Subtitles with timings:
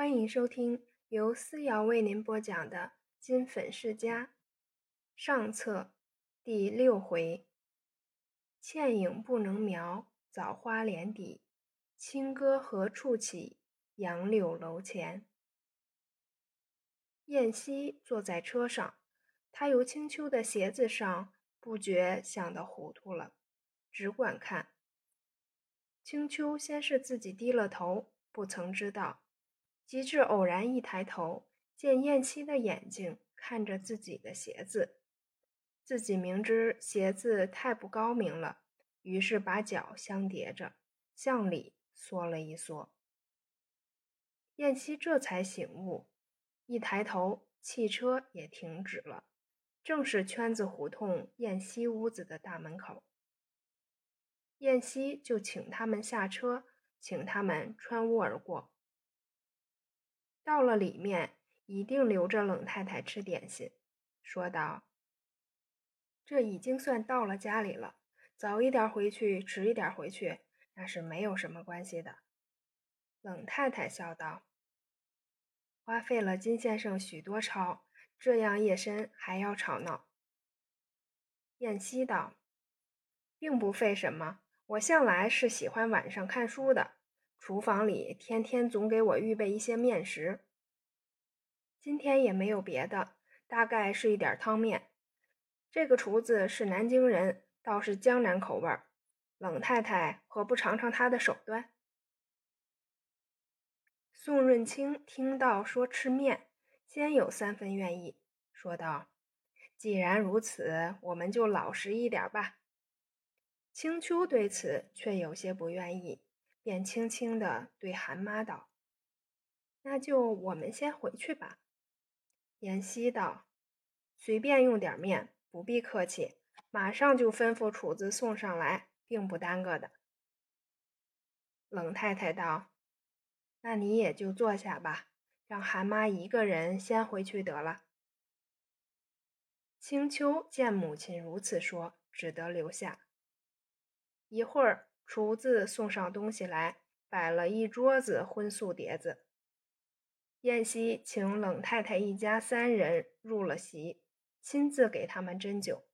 [0.00, 2.78] 欢迎收听由思瑶为您播讲的
[3.18, 4.24] 《金粉世家》
[5.14, 5.92] 上册
[6.42, 7.46] 第六回：
[8.62, 11.42] 倩影不能描，枣花帘底；
[11.98, 13.58] 清歌何处起，
[13.96, 15.26] 杨柳楼前。
[17.26, 18.94] 燕西坐在车上，
[19.52, 23.34] 他由青丘的鞋子上不觉想得糊涂了，
[23.92, 24.70] 只管看。
[26.02, 29.20] 青丘先是自己低了头，不曾知道，
[29.90, 35.00] 及至偶然一抬头，见燕西的眼睛看着自己的鞋子，
[35.82, 38.60] 自己明知鞋子太不高明了，
[39.02, 40.74] 于是把脚相叠着，
[41.16, 42.92] 向里缩了一缩。
[44.54, 46.06] 燕西这才醒悟，
[46.66, 49.24] 一抬头，汽车也停止了，
[49.82, 53.02] 正是圈子胡同燕西屋子的大门口。
[54.58, 56.62] 燕西就请他们下车，
[57.00, 58.69] 请他们穿屋而过。
[60.44, 61.36] 到了里面，
[61.66, 63.72] 一定留着冷太太吃点心，
[64.22, 64.82] 说道
[66.26, 67.96] ：“这已经算到了家里了，
[68.36, 70.40] 早一点回去，迟一点回去，
[70.74, 72.18] 那是没有什么关系的。”
[73.22, 74.42] 冷太太笑道
[75.84, 77.84] ：“花费了金先生许多钞，
[78.18, 80.06] 这样夜深还要吵闹。”
[81.58, 82.34] 燕西道
[83.38, 86.92] ：“并不费什么。”我向来是喜欢晚上看书的，
[87.40, 90.44] 厨房里天天总给我预备一些面食。
[91.80, 93.16] 今天也没有别的，
[93.48, 94.90] 大概是一点汤面。
[95.72, 98.86] 这个厨子是南京人，倒是江南口味儿。
[99.38, 101.72] 冷太太何不尝尝他的手段？
[104.12, 106.48] 宋润清听到说吃面，
[106.86, 108.18] 先有三分愿意，
[108.52, 109.08] 说道
[109.78, 112.58] ：“既然如此，我们就老实一点吧。”
[113.72, 116.20] 青丘对此却有些不愿意，
[116.62, 118.68] 便轻轻地对韩妈道
[119.82, 121.58] ：“那就我们先回去吧。”
[122.60, 123.46] 妍希道
[124.18, 126.36] ：“随便用点面，不必客气，
[126.70, 129.92] 马上就吩咐厨子送上来，并不耽搁的。”
[131.70, 132.70] 冷太太道
[133.62, 135.08] ：“那你也就坐下吧，
[135.46, 137.84] 让韩妈一个人先回去得了。”
[139.80, 143.00] 青丘见母亲如此说，只得留下。
[144.28, 146.76] 一会儿，厨子送上东西来，
[147.08, 149.24] 摆了一桌子荤素碟子。
[150.42, 154.04] 燕西请冷太太一家三人入了席，
[154.40, 155.84] 亲自给他们斟酒。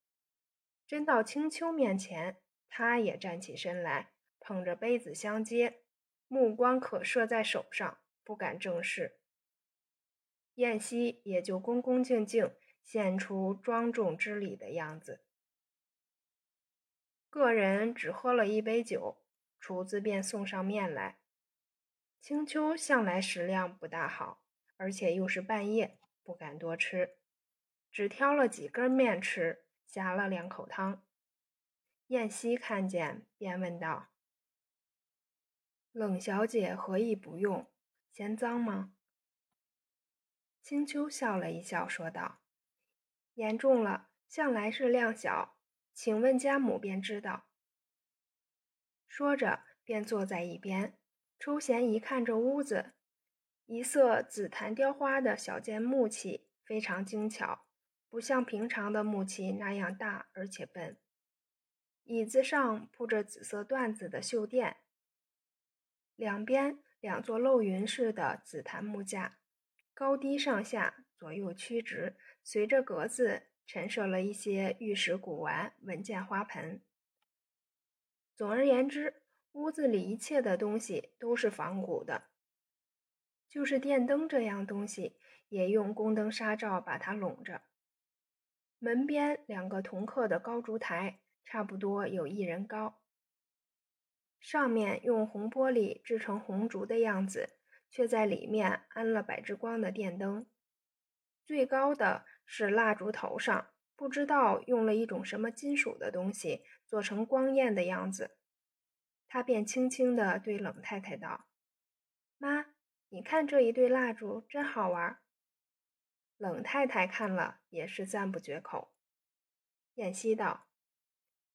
[0.86, 2.36] 斟到青丘面前，
[2.68, 5.80] 他也站起身来，捧着杯子相接，
[6.28, 9.18] 目光可射在手上，不敢正视。
[10.56, 15.22] 燕西也就恭恭敬敬，现出庄重之礼的样子。
[17.36, 19.18] 个人只喝了一杯酒，
[19.60, 21.18] 厨子便送上面来。
[22.18, 24.42] 青丘向来食量不大好，
[24.78, 27.18] 而且又是半夜，不敢多吃，
[27.92, 31.04] 只挑了几根面吃，夹了两口汤。
[32.06, 34.08] 燕西看见，便问道
[35.92, 37.70] ：“冷小姐何以不用？
[38.10, 38.94] 嫌脏吗？”
[40.64, 42.40] 青丘笑了一笑，说道
[43.34, 45.52] ：“严重了，向来是量小。”
[45.96, 47.46] 请问家母便知道。
[49.08, 50.98] 说着，便坐在一边，
[51.38, 52.92] 抽闲一看这屋子，
[53.64, 57.64] 一色紫檀雕花的小件木器非常精巧，
[58.10, 60.98] 不像平常的木器那样大而且笨。
[62.04, 64.76] 椅子上铺着紫色缎子的绣垫，
[66.14, 69.38] 两边两座漏云似的紫檀木架，
[69.94, 73.48] 高低上下左右曲直，随着格子。
[73.66, 76.80] 陈设了一些玉石古玩、文件、花盆。
[78.34, 79.22] 总而言之，
[79.52, 82.24] 屋子里一切的东西都是仿古的，
[83.48, 85.16] 就是电灯这样东西，
[85.48, 87.62] 也用宫灯纱罩把它笼着。
[88.78, 93.00] 门边两个铜刻的高烛台，差不多有一人高，
[94.38, 100.46] 上面用红玻璃制成红烛的样子，却在里面安了百支光的电灯，
[101.46, 102.26] 最高的。
[102.48, 108.36] 是蜡烛头上不知道用了一种什么金属的东西做成光焰的样子，
[109.26, 111.48] 他便轻轻地对冷太太道
[112.38, 112.66] ：“妈，
[113.08, 115.18] 你看这一对蜡烛真好玩。”
[116.38, 118.92] 冷太太看了也是赞不绝口。
[119.94, 120.68] 燕西道：“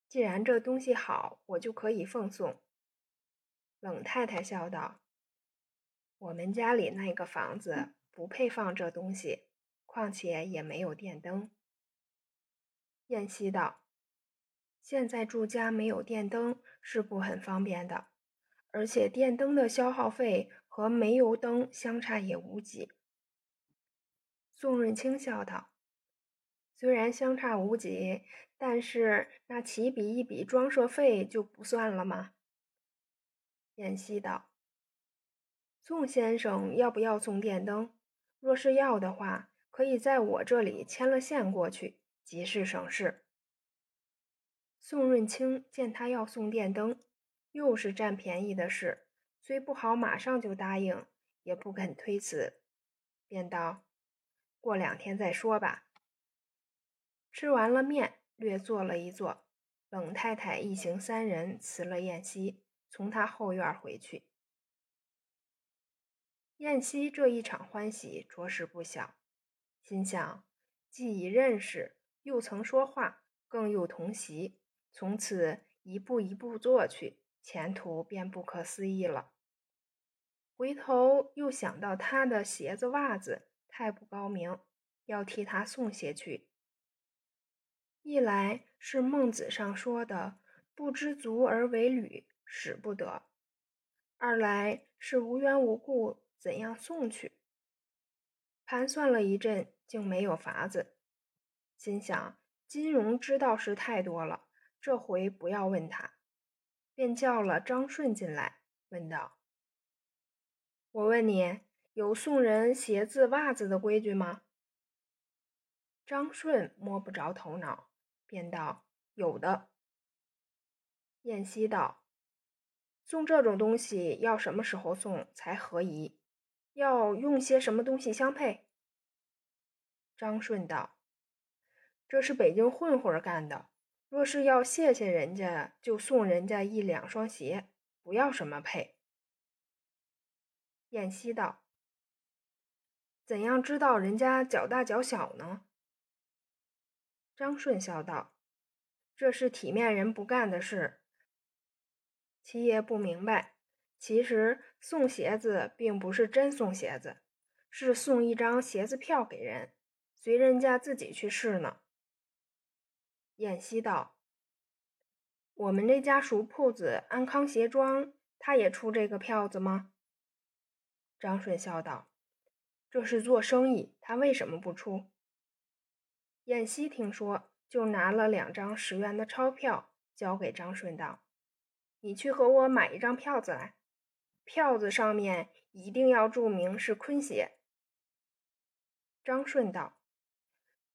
[0.10, 2.62] 既然这东西好，我就可以奉送。”
[3.80, 5.00] 冷太太笑道
[6.20, 9.48] ：“我们家里那个房子不配放这东西。”
[9.94, 11.52] 况且也没有电灯。
[13.08, 13.82] 燕西道
[14.82, 18.08] ：“现在住家没有电灯是不很方便的，
[18.72, 22.94] 而且电灯的消耗费和煤油灯相差也无几。
[24.56, 25.74] 宋润清笑道
[26.78, 28.22] ：“虽然相差无几，
[28.58, 32.32] 但是那起笔一笔装设费就不算了吗？”
[33.76, 34.50] 燕西道
[35.84, 37.94] ：“宋先生要不要送电灯？
[38.40, 43.26] 若是要的话，可以在我这里牵了线过去，即是省事。”
[44.80, 47.00] 宋润清见他要送电灯，
[47.52, 49.08] 又是占便宜的事，
[49.40, 51.06] 虽不好马上就答应，
[51.44, 52.62] 也不肯推辞，
[53.28, 53.84] 便道
[54.60, 55.88] ：“过两天再说吧。”
[57.32, 59.46] 吃完了面，略坐了一坐，
[59.90, 64.26] 冷太太一行三人辞了燕西，从他后院回去。
[66.58, 69.16] 燕西这一场欢喜着实不小，
[69.84, 70.44] 心想：
[70.90, 74.60] 既已认识，又曾说话，更又同席。
[74.92, 79.32] 从此一步一步做去，前途便不可思议了。
[80.56, 84.60] 回头又想到他的鞋子袜子太不高明，
[85.06, 86.50] 要替他送些去。
[88.04, 90.40] 一来是孟子上说的
[90.76, 93.24] “不知足而为履，使不得”；
[94.18, 97.32] 二来是无缘无故怎样送去。
[98.72, 100.96] 盘算了一阵，竟没有法子，
[101.76, 102.40] 心想
[102.70, 104.46] 金融知道事太多了。
[104.80, 106.14] 这回不要问他，
[106.96, 109.38] 便叫了张顺进来，问道
[110.94, 111.60] ：“我问你，
[111.92, 114.44] 有送人鞋子、袜子的规矩吗？”
[116.08, 117.90] 张顺摸不着头脑，
[118.26, 118.86] 便道
[119.16, 119.68] ：“有的。”
[121.24, 122.06] 燕西道
[123.04, 126.21] ：“送这种东西要什么时候送才合宜？
[126.74, 128.66] 要用些什么东西相配？”
[130.18, 130.98] 张顺道
[132.08, 133.70] ：“这是北京混混干的。”
[134.10, 137.70] 若是要谢谢人家，就送人家一两双鞋，
[138.04, 138.98] 不要什么配。
[140.90, 141.64] 燕西道
[143.26, 145.66] ：“怎样知道人家脚大脚小呢？”
[147.38, 148.36] 张顺笑道
[149.16, 151.02] ：“这是体面人不干的事。
[152.44, 153.56] 七爷不明白，
[153.98, 157.22] 其实送鞋子并不是真送鞋子，
[157.70, 159.72] 是送一张鞋子票给人，
[160.16, 161.78] 随人家自己去试呢。”
[163.38, 164.18] 燕西道
[165.54, 169.92] ：“我们这家熟铺子安康鞋庄，他也出这个票子吗？”
[171.20, 172.10] 张顺笑道
[172.90, 175.06] ：“这是做生意，他为什么不出？”
[176.46, 181.24] 燕西听说，就拿了两张十元的钞票，交给张顺道
[182.02, 183.76] ：“你去和我买一张票子来，
[184.44, 187.58] 票子上面一定要注明是坤鞋。”
[189.24, 189.98] 张顺道：“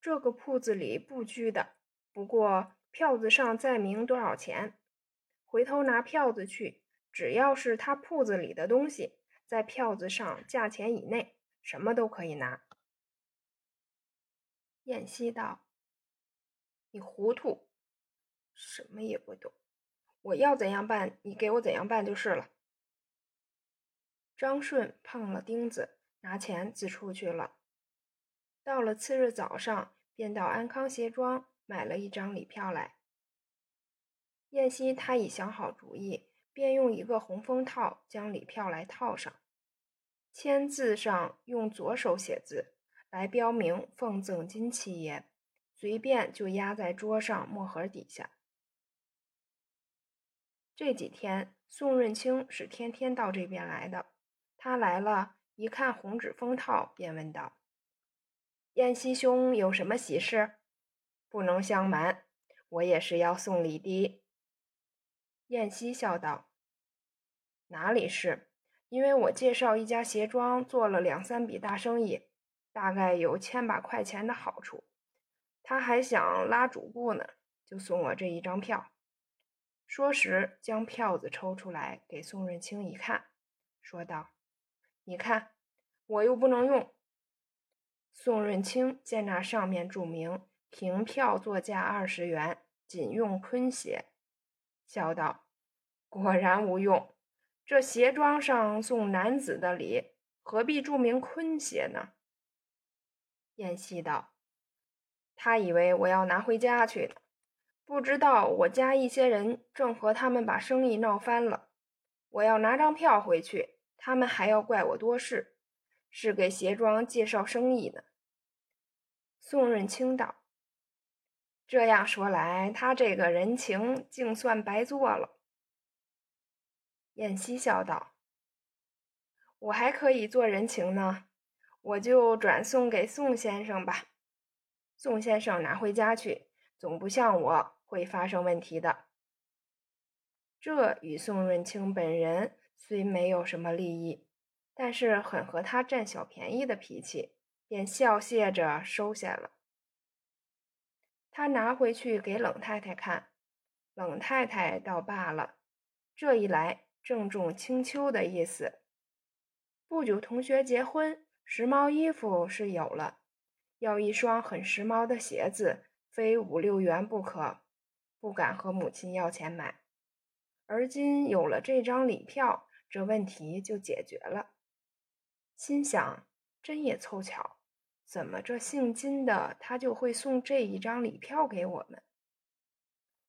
[0.00, 1.75] 这个铺子里不拘的。”
[2.12, 4.78] 不过票子上载明多少钱，
[5.44, 6.82] 回头拿票子去，
[7.12, 12.64] 只要是他铺子里的东西，在票子上价钱以内，什么都可以拿。
[14.84, 15.66] 燕西道
[16.90, 17.69] ：“你糊涂，
[18.54, 19.52] 什么也不懂。
[20.22, 22.49] 我要怎样办，你给我怎样办就是了。”
[24.36, 27.56] 张顺碰了钉子，拿钱自出去了。
[28.62, 31.46] 到了次日早上，便到安康鞋庄。
[31.68, 32.94] 买了一张礼票来，
[34.50, 39.34] 燕西他已想好主意，便用一个红封套将礼票来套上，
[40.32, 42.76] 签字上用左手写字
[43.11, 45.25] 来标明奉赠金七爷，
[45.75, 48.30] 随便就压在桌上墨盒底下。
[50.76, 54.06] 这几天宋润清是天天到这边来的，
[54.66, 57.56] 他来了一看红纸封套，便问道
[58.75, 60.56] ：“燕西兄有什么喜事？”
[61.30, 62.25] 不能相瞒，
[62.70, 64.20] 我也是要送礼的。
[65.46, 66.50] 燕西笑道
[67.68, 68.50] ：“哪里是？
[68.88, 72.26] 因为我介绍一家鞋庄，做了两三笔大生意，
[72.73, 74.82] 大概有千把块钱的好处。
[75.62, 77.25] 他还想拉主顾呢，
[77.64, 78.90] 就送我这一张票。”
[79.87, 83.26] 说时，将票子抽出来给宋润清一看，
[83.80, 84.30] 说道
[85.06, 85.52] ：“你看，
[86.06, 86.92] 我又不能用。”
[88.12, 90.42] 宋润清见那上面注明。
[90.68, 94.06] 凭票作价二十元，仅用坤鞋，
[94.84, 95.46] 笑道
[96.10, 97.14] ：“果然无用。
[97.64, 100.10] 这鞋庄上送男子的礼，
[100.42, 102.10] 何必注明坤鞋呢？”
[103.56, 104.34] 燕西道
[105.34, 107.14] ：“他以为我要拿回家去，
[107.86, 111.70] 不知道我家一些人正和他们把生意闹翻了。
[112.28, 115.56] 我要拿张票回去，他们还要怪我多事，
[116.10, 118.02] 是给鞋庄介绍生意呢。”
[119.40, 120.42] 宋润清道。
[121.66, 125.40] 这样说来，他这个人情竟算白做了。
[127.14, 128.14] 燕西笑道
[129.58, 131.26] ：“我还可以做人情呢，
[131.80, 134.04] 我就转送给宋先生吧。
[134.96, 136.46] 宋先生拿回家去，
[136.78, 139.06] 总不像我会发生问题的。
[140.60, 144.26] 这与宋润清本人虽没有什么利益，
[144.75, 147.35] 但是很和他占小便宜的脾气，
[147.66, 149.52] 便笑谢着收下了。
[151.30, 153.28] 他拿回去给冷太太看，
[153.95, 155.56] 冷太太倒罢了，
[156.14, 158.80] 这一来正中青秋的意思。
[159.88, 163.18] 不久同学结婚，时髦衣服是有了。
[163.78, 167.59] 要一双很时髦的鞋子，非五六元不可，
[168.18, 169.80] 不敢和母亲要钱买。
[170.64, 174.52] 而今有了这张礼票，这问题就解决了。
[175.57, 176.26] 心想，
[176.62, 177.59] 真也凑巧，
[178.05, 182.02] 怎么这姓金的他就会送这一张礼票给我们？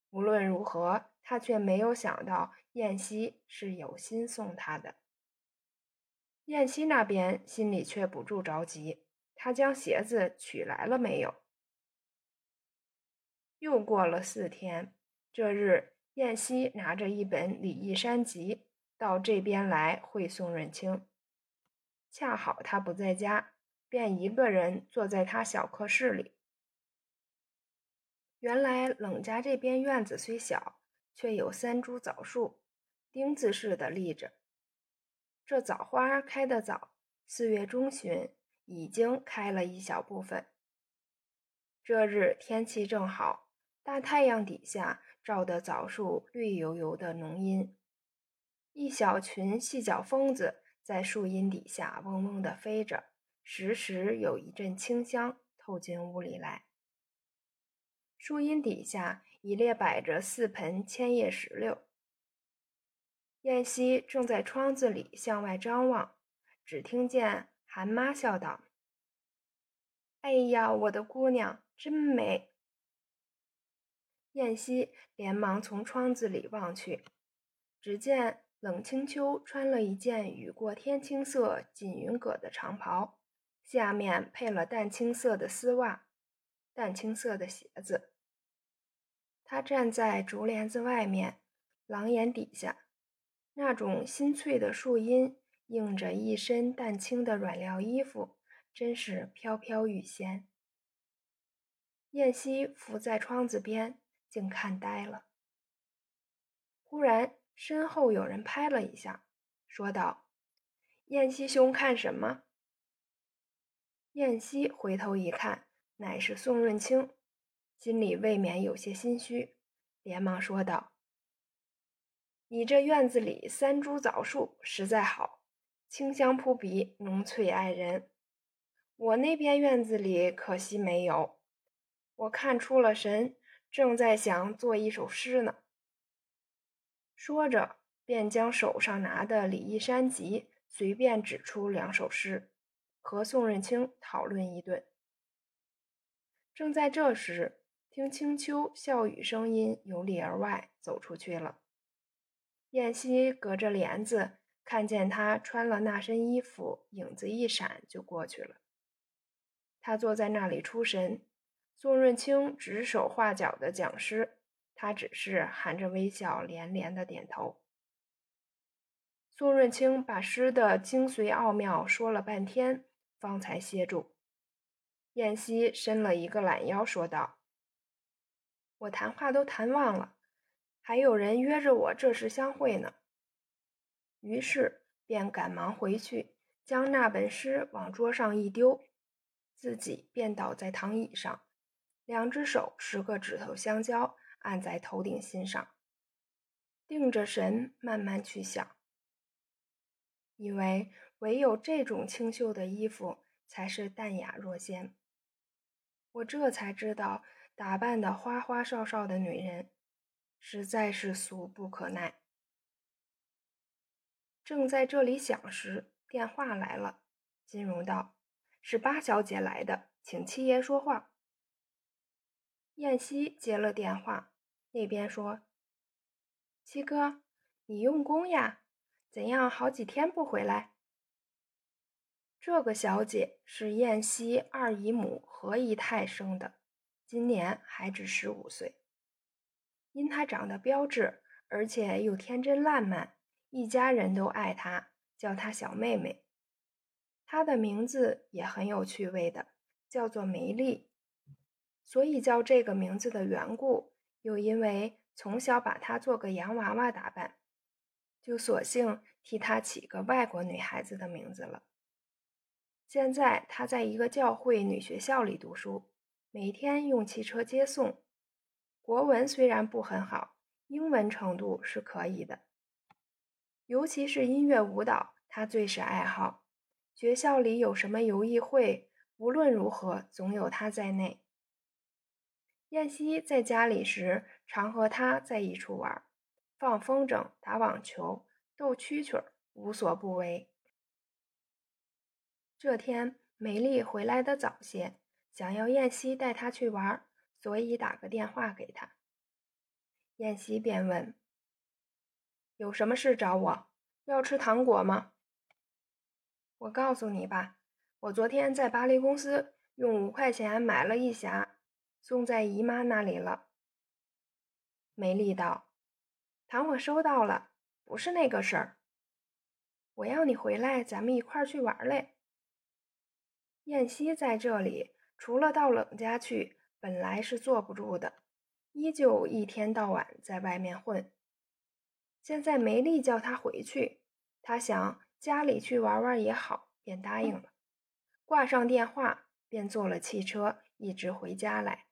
[0.09, 4.95] 无论如何，他却没有想到燕西是有心送他的。
[6.45, 9.03] 燕西那边心里却不住着急。
[9.39, 11.35] 他将鞋子取来了没有？
[13.59, 14.95] 又过了四天，
[15.31, 18.55] 这日燕西拿着一本《礼义山集》
[18.97, 21.07] 到这边来会宋润清，
[22.11, 23.53] 恰好他不在家，
[23.87, 26.33] 便一个人坐在他小客室里。
[28.39, 30.79] 原来冷家这边院子虽小，
[31.15, 32.59] 却有三株枣树，
[33.11, 34.33] 丁字似的立着。
[35.45, 36.89] 这枣花开得早，
[37.27, 38.33] 四月中旬。
[38.69, 40.45] 已经开了一小部分。
[41.85, 43.47] 这日天气正好，
[43.81, 47.76] 大太阳底下照得枣树绿油油的浓荫，
[48.77, 53.05] 一小群细脚蜂子在树荫底下嗡嗡地飞着，
[53.43, 56.67] 时时有一阵清香透进屋里来。
[58.19, 61.87] 树荫底下一列摆着四盆千叶石榴。
[63.41, 66.15] 燕西正在窗子里向外张望，
[66.63, 67.49] 只听见。
[67.65, 68.61] 韩妈笑道
[70.21, 72.53] ：“哎呀，我的姑娘真美。”
[74.33, 77.03] 燕西连忙从窗子里望去，
[77.81, 83.19] 只见冷清秋穿了一件雨过天青色锦云葛的长袍，
[83.63, 86.07] 下面配了淡青色的丝袜，
[86.73, 88.11] 淡青色的鞋子。
[89.43, 91.39] 他站在竹帘子外面，
[91.85, 92.85] 廊檐底下，
[93.53, 95.37] 那种新翠的树荫。
[95.67, 98.37] 映着一身淡青的软料衣服，
[98.73, 100.47] 真是飘飘欲仙。
[102.11, 103.99] 燕西伏在窗子边，
[104.29, 105.25] 竟看呆了。
[106.85, 109.25] 忽然，身后有人拍了一下，
[109.67, 110.27] 说道
[111.07, 112.43] ：“燕西兄，看什么？”
[114.13, 117.09] 燕西回头一看，乃是宋润清，
[117.79, 119.57] 心里未免有些心虚，
[120.03, 120.93] 连忙说道
[122.47, 125.41] ：“你这院子里三株枣树实在好。”
[125.89, 128.09] 清香扑鼻，浓翠爱人。
[128.97, 131.39] 我那边院子里可惜没有。
[132.17, 133.35] 我看出了神，
[133.71, 135.55] 正在想做一首诗呢。
[137.17, 142.49] 说着，便将手上拿的《礼义山集》随便指出两首诗，
[143.01, 144.85] 和宋润清讨论一顿。
[146.53, 147.59] 正在这时，
[147.89, 151.57] 听青秋笑语声音由里而外走出去了。
[152.69, 154.37] 燕西隔着帘子。
[154.69, 158.57] 看见他穿了那身衣服，影子一闪就过去了。
[159.79, 161.21] 他坐在那里出神。
[161.77, 164.36] 宋润清指手画脚的讲诗，
[164.77, 167.59] 他只是含着微笑连连的点头。
[169.29, 172.85] 宋润清把诗的精髓奥妙说了半天，
[173.19, 174.15] 方才歇住。
[175.13, 177.39] 燕西伸了一个懒腰，说道
[178.77, 180.15] ：“我谈话都谈忘了，
[180.81, 182.93] 还有人约着我这时相会呢。”
[184.21, 188.79] 于是便赶忙回去，将那本诗往桌上一丢，
[189.55, 191.41] 自己便倒在躺椅上，
[192.05, 194.15] 两只手十个指头相交，
[194.47, 195.67] 按在头顶心上，
[196.87, 198.77] 定着神慢慢去想，
[200.37, 200.89] 以为
[201.19, 204.95] 唯有这种清秀的衣服才是淡雅若仙。
[206.13, 207.25] 我这才知道，
[207.55, 209.69] 打扮的花花哨哨的女人，
[210.39, 212.21] 实在是俗不可耐。
[214.45, 217.01] 正在这里想时，电话来了。
[217.45, 218.15] 金荣道
[218.63, 221.11] ：“是八小姐来的，请七爷说话。”
[222.75, 224.31] 燕西接了电话，
[224.77, 225.41] 那边说
[226.63, 227.23] ：“七哥，
[227.65, 228.61] 你用功呀？
[229.09, 230.73] 怎样好几天不回来？”
[232.39, 236.59] 这个小姐是燕西二姨母何姨太生的，
[237.07, 238.75] 今年还只十五岁。
[239.93, 243.15] 因她长得标致，而且又天真烂漫。
[243.49, 246.23] 一家人都爱她，叫她小妹妹。
[247.25, 249.47] 她的名字也很有趣味的，
[249.89, 250.91] 叫做梅丽。
[251.83, 257.35] 所以叫这个名字的缘故，又因为从小把她做个洋娃娃打扮，
[258.21, 261.63] 就索性替她起个外国女孩子的名字了。
[262.87, 265.89] 现在她在一个教会女学校里读书，
[266.31, 268.01] 每天用汽车接送。
[268.81, 272.39] 国文虽然不很好，英文程度是可以的。
[273.65, 276.45] 尤其是音乐舞蹈，她最是爱好。
[276.93, 281.21] 学校里有什么游艺会，无论如何总有她在内。
[282.69, 286.03] 燕西在家里时，常和她在一处玩，
[286.59, 288.25] 放风筝、打网球、
[288.57, 290.49] 斗蛐蛐，无所不为。
[292.59, 294.97] 这天，美丽回来的早些，
[295.31, 297.05] 想要燕西带她去玩，
[297.39, 298.91] 所以打个电话给她。
[300.17, 301.13] 燕西便问
[302.57, 303.67] ：“有什么事找我？
[304.05, 305.13] 要吃糖果吗？”
[306.57, 307.57] 我告诉你吧，
[307.99, 311.47] 我昨天在巴黎公司用五块钱买了一匣，
[312.07, 313.47] 送在姨妈那里了。
[314.95, 315.67] 梅丽道
[316.47, 317.49] ：“糖我收到了，
[317.83, 318.77] 不是那个事儿。
[319.93, 322.15] 我要你回来，咱们一块儿去玩嘞。”
[323.67, 328.13] 燕西在这里，除了到冷家去，本来是坐不住的，
[328.71, 331.11] 依旧一天到晚在外面混。
[332.21, 333.99] 现在梅丽叫他回去，
[334.41, 337.51] 他想家里去玩玩也好，便答应了。
[338.23, 341.86] 挂上电话，便坐了汽车，一直回家来。